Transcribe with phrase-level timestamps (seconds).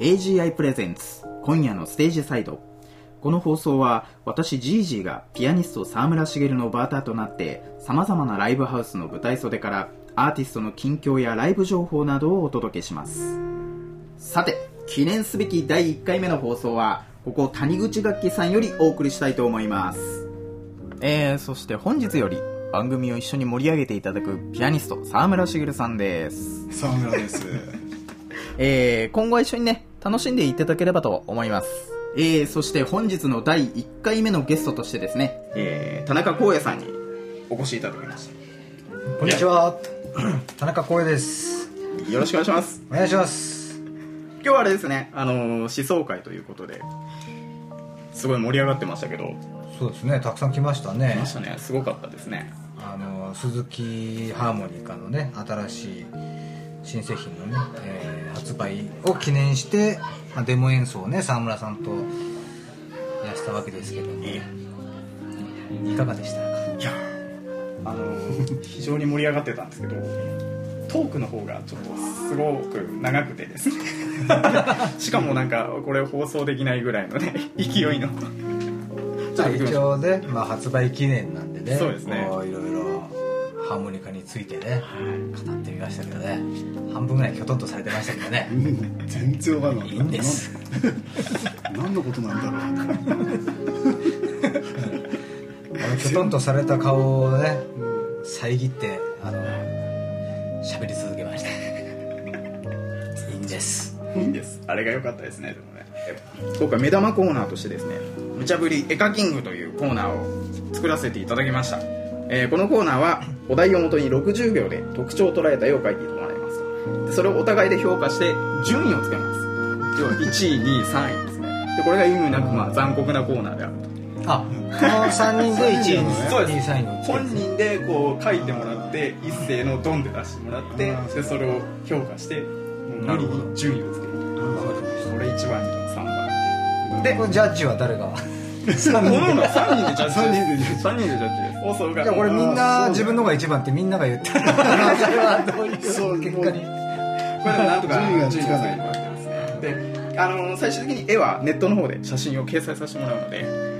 [0.00, 2.60] AGI プレゼンツ今夜のステージサイド。
[3.20, 13.38] この放送は私ジージーがピアニスト沢村茂のバーターとなって様々なライブハウスの舞台袖からアーティストの近況やライブ情報などをお届けします。
[14.18, 20.28] さて記念すべき第1回目の放送はここ谷口楽器さんよりお送りしたいと思います。
[21.02, 22.38] えー、そして本日より
[22.72, 26.66] 番組を一緒に盛り上げていただくピアニスト沢村茂さんです。
[26.72, 27.83] 沢村です。
[28.56, 31.66] えー、今後は一緒にね楽しんでいただければと思います。
[32.16, 36.86] えー、そして本日の第1回目のゲストとしてですね、えー、田中光也さんに
[37.50, 38.30] お越しいただきまし
[39.18, 39.76] こんにちは。
[40.56, 41.68] 田中光也です。
[42.04, 42.82] たよろしくお願いします。
[42.90, 43.80] お願いします。
[43.80, 46.82] 今日はあれですねあのー思想会ということで
[48.12, 49.34] すごい盛り上がってましたけど。
[49.78, 51.56] そうですねたくさん来ました来ねましたね。
[51.58, 52.54] すごかったですね。
[52.78, 56.06] あの鈴木ハーモニカのね新しい
[56.84, 59.98] 新製品のね、えー発売を記念して、
[60.34, 61.96] まあ、デモ演奏をね沢村さんとや
[63.30, 64.22] らしたわけですけども。
[64.24, 64.42] え
[65.86, 65.96] い。
[65.96, 66.46] かがでしたか？
[66.78, 66.90] いや
[67.84, 69.94] あのー非常に盛り上がってたんですけど
[70.88, 71.96] トークの方がちょっと
[72.28, 73.76] すごく長くてですね。
[74.98, 78.08] しかもなんかこれ放送できないぐらいのね勢いの。
[79.34, 81.76] 一応ね、まあ、発売記念なんでね。
[81.78, 82.22] そうですね。
[82.24, 82.58] いろいろ
[83.68, 84.82] ハーモニカについてね
[85.46, 86.38] 語ってみましたけどね。
[86.92, 88.48] 半分ぐらいきょとんとされてましたけどね。
[89.06, 90.52] 全然わかんないいいんです。
[91.72, 92.60] な何 のことなんだろう。
[95.76, 97.58] あのきょとんとされた顔をね
[98.22, 99.38] 遮ってあの
[100.62, 101.48] 喋り続けました。
[101.48, 101.52] い
[103.34, 103.96] いんです。
[104.16, 104.60] いいんです。
[104.66, 105.86] あれが良かったですねでもね。
[106.06, 106.18] え
[106.58, 107.94] 今回目玉コーナーとしてですね
[108.38, 111.78] 「無茶ぶり絵描キング」というコーナーを作らせていただきました、
[112.28, 116.62] えーこのコーナーはお題をもとに60秒で特徴を捉えた絵を描いてもらいます。
[117.06, 119.40] でそれをお互いで評価して順位をつけます。
[120.00, 121.48] 要は1位2位3位ですね。
[121.76, 123.72] でこれが意味なくまあ残酷なコーナーである
[124.24, 124.32] と。
[124.32, 126.02] あこの3人で1位。
[126.02, 126.70] にそうです。
[126.70, 134.12] 2位3位をつけ本人でこう書いてもらって一斉のドンで出してもらってでそれを評価して無理に順位をつける。
[134.14, 136.04] これ1番2番3
[136.96, 138.08] 番でジャッジは誰が？
[138.72, 140.14] 3人で3人でジャッジです。
[140.14, 141.54] 三人でジャッジ3人でジャッジです。
[141.64, 153.74] 放送がいやこれみんな自分のが1番ってみんなが言ってるそれはどういうそう結果にこれでもなんとか順位がつかないであの最終的に絵はネットの方で写真を掲載させてもらうので。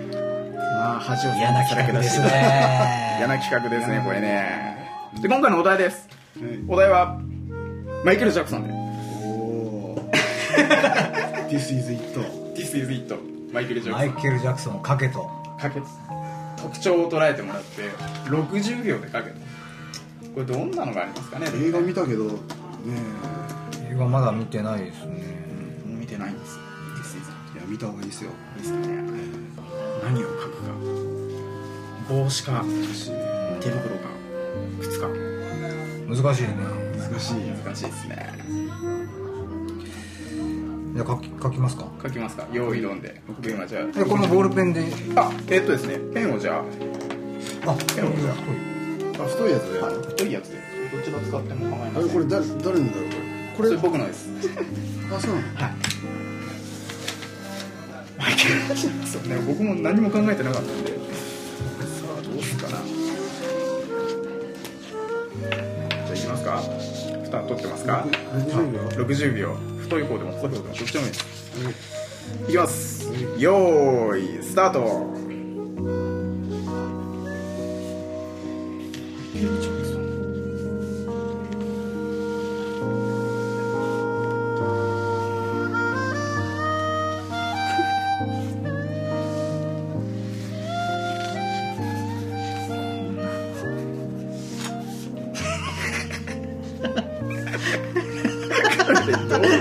[0.84, 2.26] まあ恥を嫌な企画ですね。
[3.18, 4.76] 嫌な企画ですねこれね。
[5.22, 6.08] で今回のお題です。
[6.38, 7.18] はいお題は
[8.04, 8.74] マイケル・ジャクソンで。
[9.22, 10.10] おお
[11.48, 12.20] This is it
[12.54, 13.14] This is it
[13.54, 14.08] マイケル・ジャクソン。
[14.12, 15.30] マイケル・ジャクソンかけと。
[15.60, 15.80] かけ
[16.60, 17.90] 特徴を捉えてもらって
[18.28, 19.36] 60秒でかけて
[20.34, 22.32] これどんなのがありますかね映画見たけどね
[23.90, 25.22] 映画まだ見てないですね。
[25.86, 26.58] 見てないんです。
[27.54, 28.30] いや見た方がいいですよ。
[28.56, 28.86] いいですかね
[30.02, 30.72] 何を書くか。
[32.08, 32.64] 帽子か
[33.60, 34.08] 手袋か
[34.80, 35.06] 靴か。
[36.08, 36.56] 難しいね。
[36.98, 37.34] 難しい。
[37.64, 38.93] 難しいですね
[40.94, 41.86] じゃあ書き書きますか？
[42.02, 42.46] 書きますか？
[42.52, 43.20] 用意どんで。
[43.26, 44.84] 僕今じゃでこのボールペンで。
[45.16, 46.60] ああえっとですねペンをじゃあ。
[46.60, 46.68] あペ
[48.02, 48.10] ンを。
[48.16, 48.30] じゃ
[49.24, 49.94] あ太いやつで、あはい。
[49.96, 50.58] 太いやつで。
[50.92, 52.04] どちら使っても構いあません。
[52.06, 52.80] れこれ誰誰のだろう
[53.56, 53.76] ここれ？
[53.76, 54.28] 僕のです。
[54.30, 54.36] れ
[55.16, 55.46] あそうなの？
[55.58, 55.74] はい。
[59.28, 60.92] ね僕も何も考えてなかったんで。
[60.92, 60.98] さ
[62.18, 62.70] あどうすかな。
[62.70, 65.52] じゃ
[66.12, 66.62] あいきますか？
[67.24, 68.80] 蓋取ってますか？60秒。
[69.04, 71.24] 60秒太い方でも細い方でもどっちでもいいです。
[72.48, 73.12] いきます。
[73.38, 75.23] よーいスタート
[99.10, 99.58] よさけよ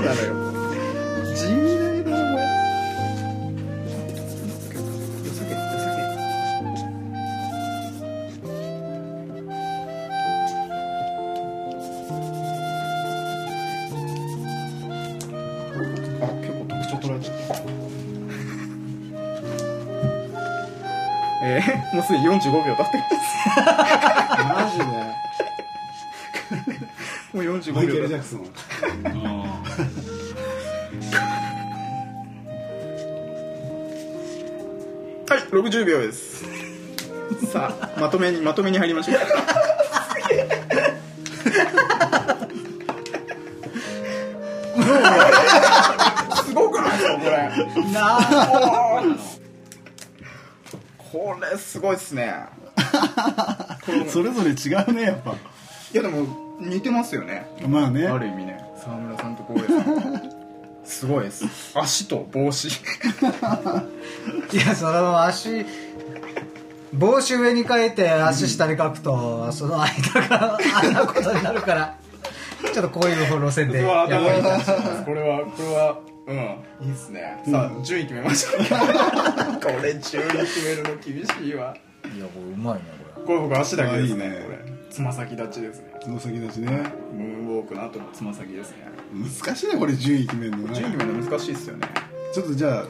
[5.33, 5.53] さけ
[16.21, 17.63] あ結構特徴捉えちゃった
[21.45, 22.97] えー、もうすでに45秒経って
[23.67, 24.22] マジで
[27.33, 28.41] もう45秒マイケル・ジャクソン。
[35.29, 36.45] はい60秒です。
[37.51, 39.23] さあまとめにまとめに入りましょうす
[46.53, 47.91] これ。
[47.91, 49.03] なあ。
[50.97, 52.45] これすごいっすね。
[54.09, 55.31] それぞれ違うねやっぱ。
[55.31, 55.35] い
[55.97, 57.47] やでも似てますよね。
[57.67, 58.07] まあね。
[58.07, 58.63] ある意味ね。
[58.77, 60.21] 沢村さんと光栄さん。
[60.85, 61.45] すごいです。
[61.73, 62.67] 足と帽子。
[62.67, 62.71] い
[64.57, 65.65] やその足
[66.93, 71.97] 帽子上に変えて足下に書くと、その間があんなことになるから。
[72.73, 76.87] ちょっとこういう路線でや頭に出してますこれはこれはうん。
[76.87, 78.63] いいっすね、さあ順位決めましょう。
[79.61, 81.75] これ順位決めるの厳しいわ。
[82.15, 82.81] いやこれうまいね
[83.15, 84.45] ここれ僕足だけですね。
[84.45, 85.91] これつま先立ちですね。
[86.03, 86.67] つま先立ちね。
[87.11, 88.77] ムーンウォークの後のつま先ですね。
[89.11, 90.75] 難しいねこれ順位決めるのね。
[90.75, 91.87] 順位決めるの難しいっすよね。
[92.31, 92.85] ちょっとじゃあ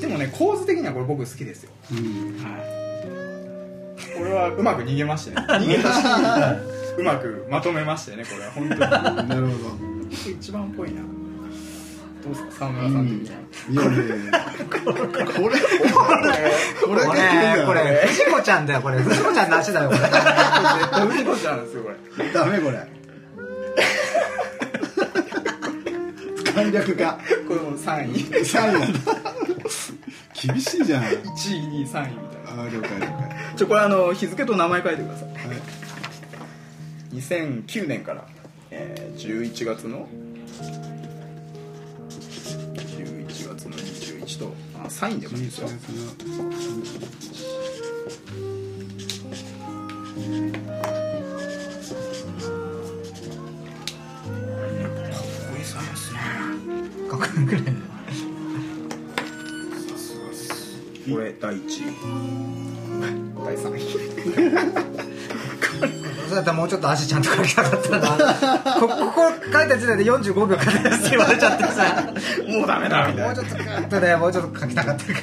[0.00, 1.72] でもね構図的にはこれ僕好きですよ。
[1.90, 1.98] うん。
[2.44, 2.78] はい。
[4.16, 5.36] これはうまく逃げましてね。
[5.50, 6.04] 逃げたし
[6.96, 8.80] うまくまとめましてねこれは本当に。
[9.28, 9.52] なるほ
[10.30, 11.00] 一番っぽいな
[12.28, 12.66] どうですか？
[12.66, 13.06] 沢村さん。
[13.06, 14.32] 的にいやいやいや。
[14.68, 15.62] これこれこれれ
[16.84, 17.02] これ
[17.66, 18.06] これ。
[18.06, 18.98] 藤子ちゃんだよこれ。
[18.98, 20.00] 藤子ちゃんの足だよこれ。
[20.00, 21.90] 絶対藤子ちゃんですよこ
[22.22, 22.86] れダメこれ。
[26.54, 28.14] 簡略化これもう3位。
[28.44, 28.92] 3位。
[30.48, 31.04] 厳しいじゃん。
[31.04, 32.62] 1位2位3位みたいな。
[32.62, 33.36] あー了解了解。
[33.56, 35.28] ちょこれあの日付と名前書いてください。
[35.28, 35.38] はい。
[37.14, 38.24] 2009年から、
[38.70, 40.08] えー、11月の
[44.88, 45.68] あサインでもいいですよ。
[45.68, 45.78] かっ
[55.50, 56.18] こいいサインですね
[57.08, 57.72] かっこよくない
[61.10, 61.94] これ第1 位
[63.44, 64.87] 第3位
[66.28, 68.80] そうだったらもうちょっと足ちゃんと描きたかったな。
[68.80, 72.12] こ ここ書いた時点で45秒かかるって言われちゃってさ
[72.48, 73.24] もうダメだみたいな。
[73.26, 75.18] もうちょっとカットでもうちょっと描きたかったけど。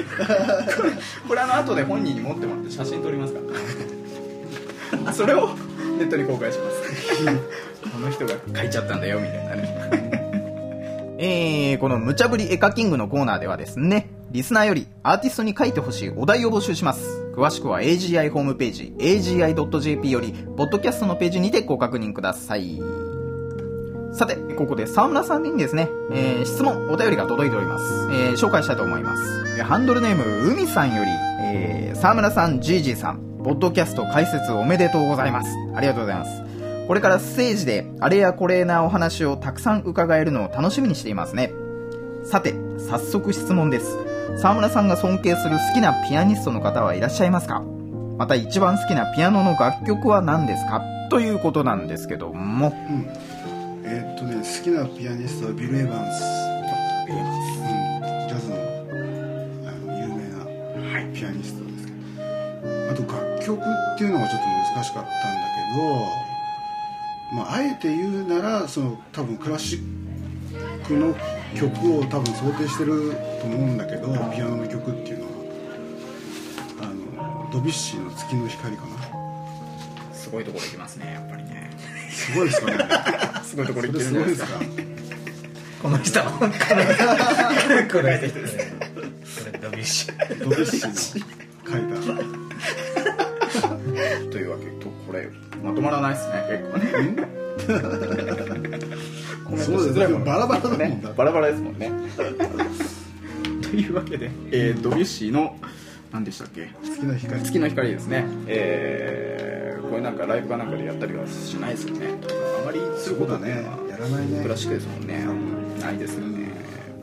[1.27, 3.39] これあの後で本人に持ってもらって写真撮りますか？
[5.05, 5.49] らそれを
[5.97, 7.45] ネットに公開します。
[7.91, 9.75] この人が書いちゃったんだよみたいなね。
[11.17, 22.81] えー、この無茶ぶり絵描キングのコーナーではですねリスナーよりアーティストに書いてほしいお題を募集します詳しくは AGI ホームページ AGI.jp よりポッドキャストのページにてご確認ください
[24.13, 27.83] さて、ここで沢村さんにですね、えー質問、お便りが届いております。
[28.13, 29.61] えー紹介したいと思います。
[29.61, 31.11] ハンドルネーム、海さんより、
[31.41, 35.49] えー沢村さん、ジージーさん、ポッドキャスト開設おめでとうございます。
[35.75, 36.43] ありがとうございます。
[36.87, 41.51] これからステージで、あれやこれなお話をたくさん伺えるのを楽しみにしていますね。
[42.23, 43.97] さて、早速質問です。
[44.45, 47.61] 沢村さんが尊敬する好きなピアニストの方はいらっしゃいますか？
[47.61, 50.83] また一番好きなピアノの楽曲は何ですか？
[51.09, 52.67] ということなんですけども。
[52.67, 53.07] うん。
[53.85, 56.21] えーっとね好きなピアニストはビル・エヴァンス、
[57.09, 57.17] うん、
[58.29, 58.55] ジャズの
[59.67, 60.45] あの有名な
[61.11, 61.97] ピアニストですけど、
[62.91, 63.63] あと楽曲っ
[63.97, 64.45] ていうのがちょっと
[64.75, 65.09] 難しかったんだ
[67.31, 69.79] けど、まあ、あえて言うならその多分クラシッ
[70.85, 71.15] クの
[71.55, 75.31] 曲を多分想定してると思うんだけどピアノの曲っていうのは
[76.81, 78.89] あのドビュッシーの「月の光」かな。
[80.13, 81.69] すごいところ行きますね、やっぱりね。
[82.09, 82.77] すごいですかね。
[83.45, 84.59] すごいところそ行ってるんですか？
[84.59, 85.79] れすごいですか？
[85.83, 88.17] この人これこれこれ
[89.61, 90.43] ドビュッシー。
[90.43, 90.95] ドビュッシーの
[91.69, 91.95] 書いた。
[94.31, 95.29] というわけと、これ、
[95.63, 96.79] まとまらないですね、結構
[98.24, 98.24] ね。
[99.95, 101.91] づらいもんバラバラだもんねバラバラですもんね。
[103.61, 105.57] というわけで、えードビュッシーの、
[106.11, 106.69] 何でしたっけ？
[106.83, 108.25] 月の光月の光ですね。
[108.47, 112.07] えー、これなんかライブかなんかでやったりはしないですよね。
[112.61, 115.25] あまりすることっていうのは、やらないねクラシックですもんね。
[115.81, 116.49] ないですよね。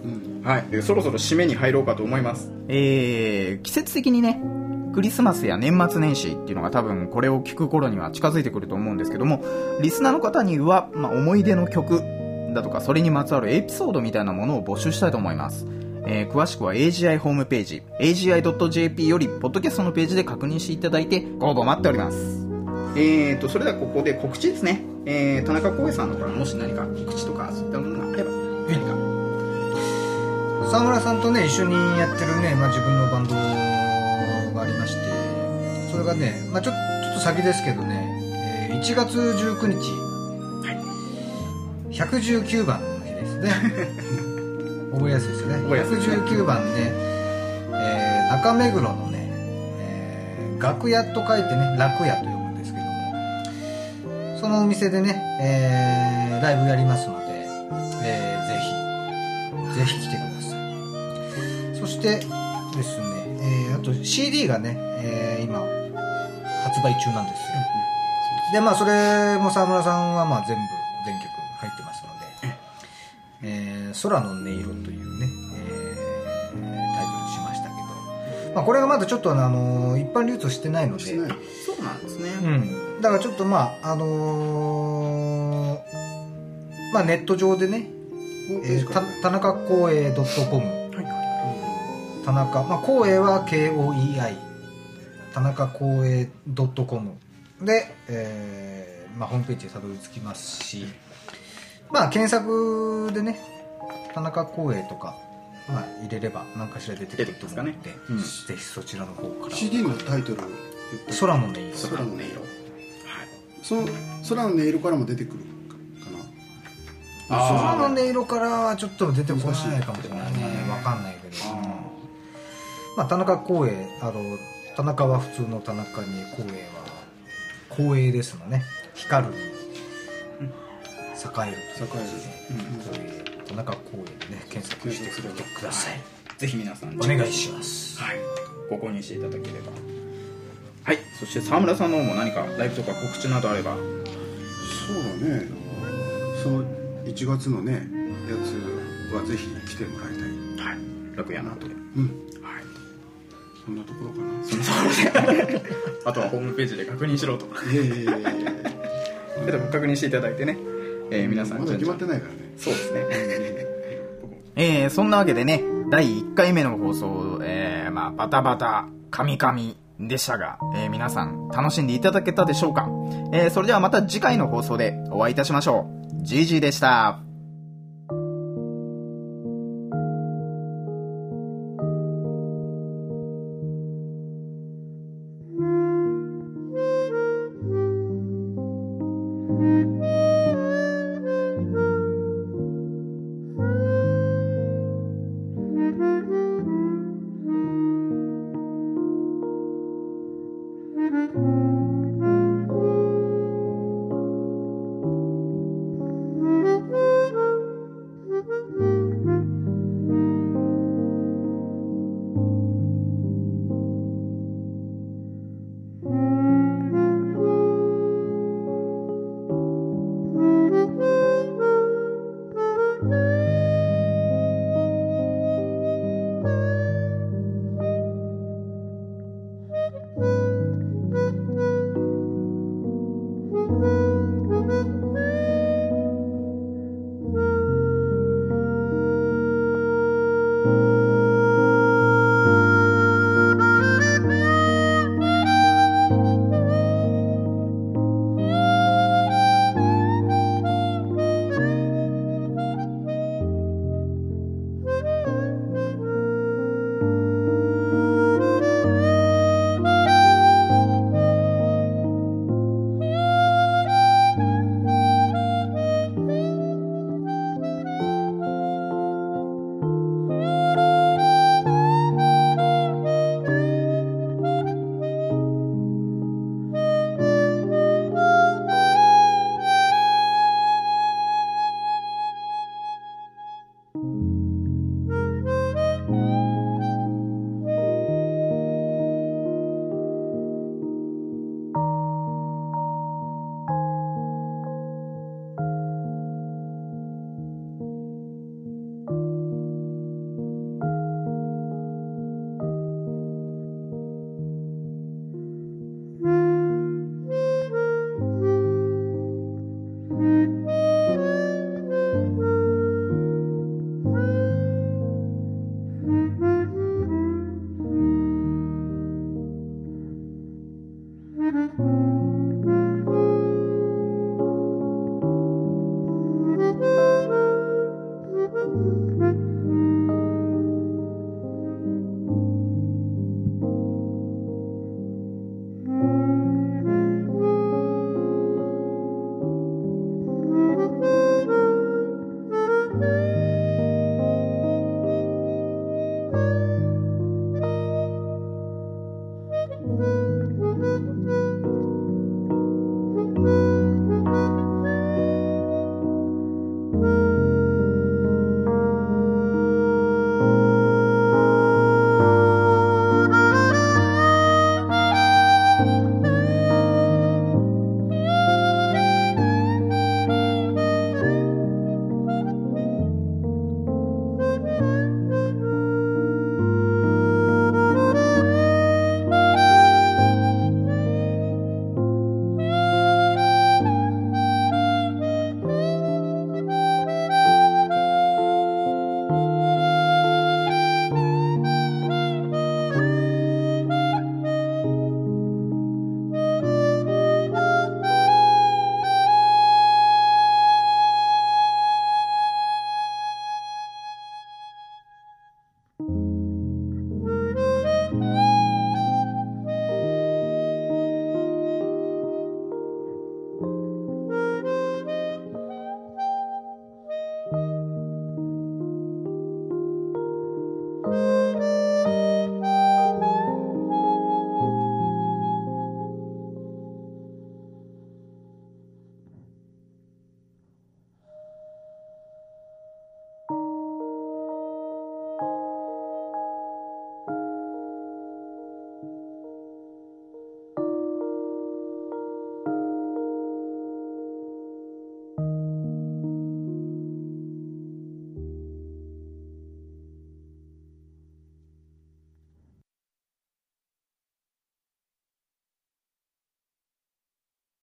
[0.04, 2.50] うんはい、でそろそろ締めに入ろうかと思います。
[2.68, 4.40] えー、季節的にね、
[4.94, 9.44] クリスマスや年末年始っていうのが多分これを聞く頃には近づいてくると思うんですけども、
[9.80, 12.02] リスナーの方には、まあ、思い出の曲
[12.54, 15.66] だとか、それにまつわるエピソードみたいなものを募集したいと思います。
[16.06, 22.46] えー詳しくは AGI ホームページ、AGI.jp より、ポッドキャストのページで確認していただいて、ご応募待っております。
[22.96, 24.82] えーと、それではここで告知ですね。
[25.06, 28.30] えー、田中光栄さんのからもし何か告知とか、そういったものがあれば、
[28.68, 29.12] 何か。
[30.72, 40.11] 沢村さんとね一緒にやってるね、まあ、自分のバンドがありましてそれがね、まあ、ちょちょっと先ですけどね、えー1月19日、
[41.92, 43.50] 119番の日ですね。
[44.92, 45.54] 覚えやすいですよね。
[45.62, 46.46] 覚えやすいですね119
[47.74, 49.18] えー中目黒のね、
[49.78, 57.26] えー楽屋と書いてね楽屋と呼ぶんですけどもそのお店でね、えーライブやりますので、
[58.04, 60.56] えーぜひぜひ来てくださ
[61.76, 61.88] い。
[61.88, 62.24] してで
[62.82, 63.04] すね、
[63.40, 65.58] えーあと CD がね、えー今
[66.64, 67.46] 発売中なんですよ。
[68.52, 70.62] でまあそれも沢村さんはまあ全部
[73.92, 75.28] えー空の音色」というね、
[75.68, 76.62] えー
[76.96, 77.74] タイトルにしましたけ
[78.48, 81.04] ど、まあ、これがまだちょっとあの一般流通してないので。
[81.04, 81.26] そう
[81.84, 82.48] なんですね、う
[82.98, 87.88] ん、だからちょっとまああのーまあネット上でね、
[88.64, 94.36] えー、た田中光栄 .com はいは田中、まあ、光栄は KOEI
[95.32, 96.28] 田中光栄
[96.86, 97.12] .com
[97.62, 100.86] で、えーまあ、ホームページでたどり着きますし。
[101.92, 103.38] まあ検索でね
[104.14, 105.16] 田中光栄とか、
[105.68, 107.72] まあ、入れれば何かしら出てくると思うので
[108.10, 108.18] うん。
[108.18, 108.24] ぜ
[108.56, 109.54] ひそちらの方から。
[109.56, 110.42] CD のタイトル
[111.18, 111.60] 空の音色。
[111.60, 112.24] い空の音色。
[112.24, 112.26] はい。
[113.62, 113.86] その
[114.28, 115.44] 空の音色からも出てくるか
[117.30, 117.38] な。
[117.38, 119.46] 空の音色からはちょっと出てこない
[119.80, 120.38] かもしれないね。
[120.38, 120.70] ね。
[120.70, 121.34] わかんないけど。
[122.96, 124.20] まあ田中光栄あの
[124.76, 126.82] 田中は普通の田中に光栄は
[127.70, 128.62] 光栄ですのね。
[128.94, 129.42] 光るに栄
[131.48, 131.90] えるという栄
[132.80, 136.00] 光栄田中光栄でね検索してくれてください。
[136.38, 138.00] ぜひ皆さんお願いします。
[138.00, 138.16] はい。
[138.68, 139.72] ご購入していただければ。
[140.84, 140.98] はい。
[141.18, 143.76] そして沢村さんの方も何かライブとか告知などあれば。
[143.76, 143.80] そ
[144.92, 145.48] うだね。
[146.42, 146.64] その
[147.04, 147.72] 1月のね
[148.28, 150.66] やつはぜひ来てもらいたい。
[150.66, 151.16] はい。
[151.16, 151.74] 楽屋の後で。
[151.74, 152.04] うん。
[152.42, 152.62] はい。
[153.64, 154.32] そんなところかな。
[156.10, 157.46] あとはホームページで確認しろと。
[157.70, 158.52] いやいやいやいや。
[159.72, 160.56] 確認していただいてね、
[161.10, 163.00] えー皆さんまだ決まってないからねそうですね。
[164.54, 172.88] えー、そんなわけでね第1回目の放送、えー、まあバタバタカミカミでしたが、えー皆さん楽しんでいただけたでしょうか、
[173.32, 176.22] えーそれではまた次回の放送でお会いいたしましょう。
[176.22, 177.18] GG でした「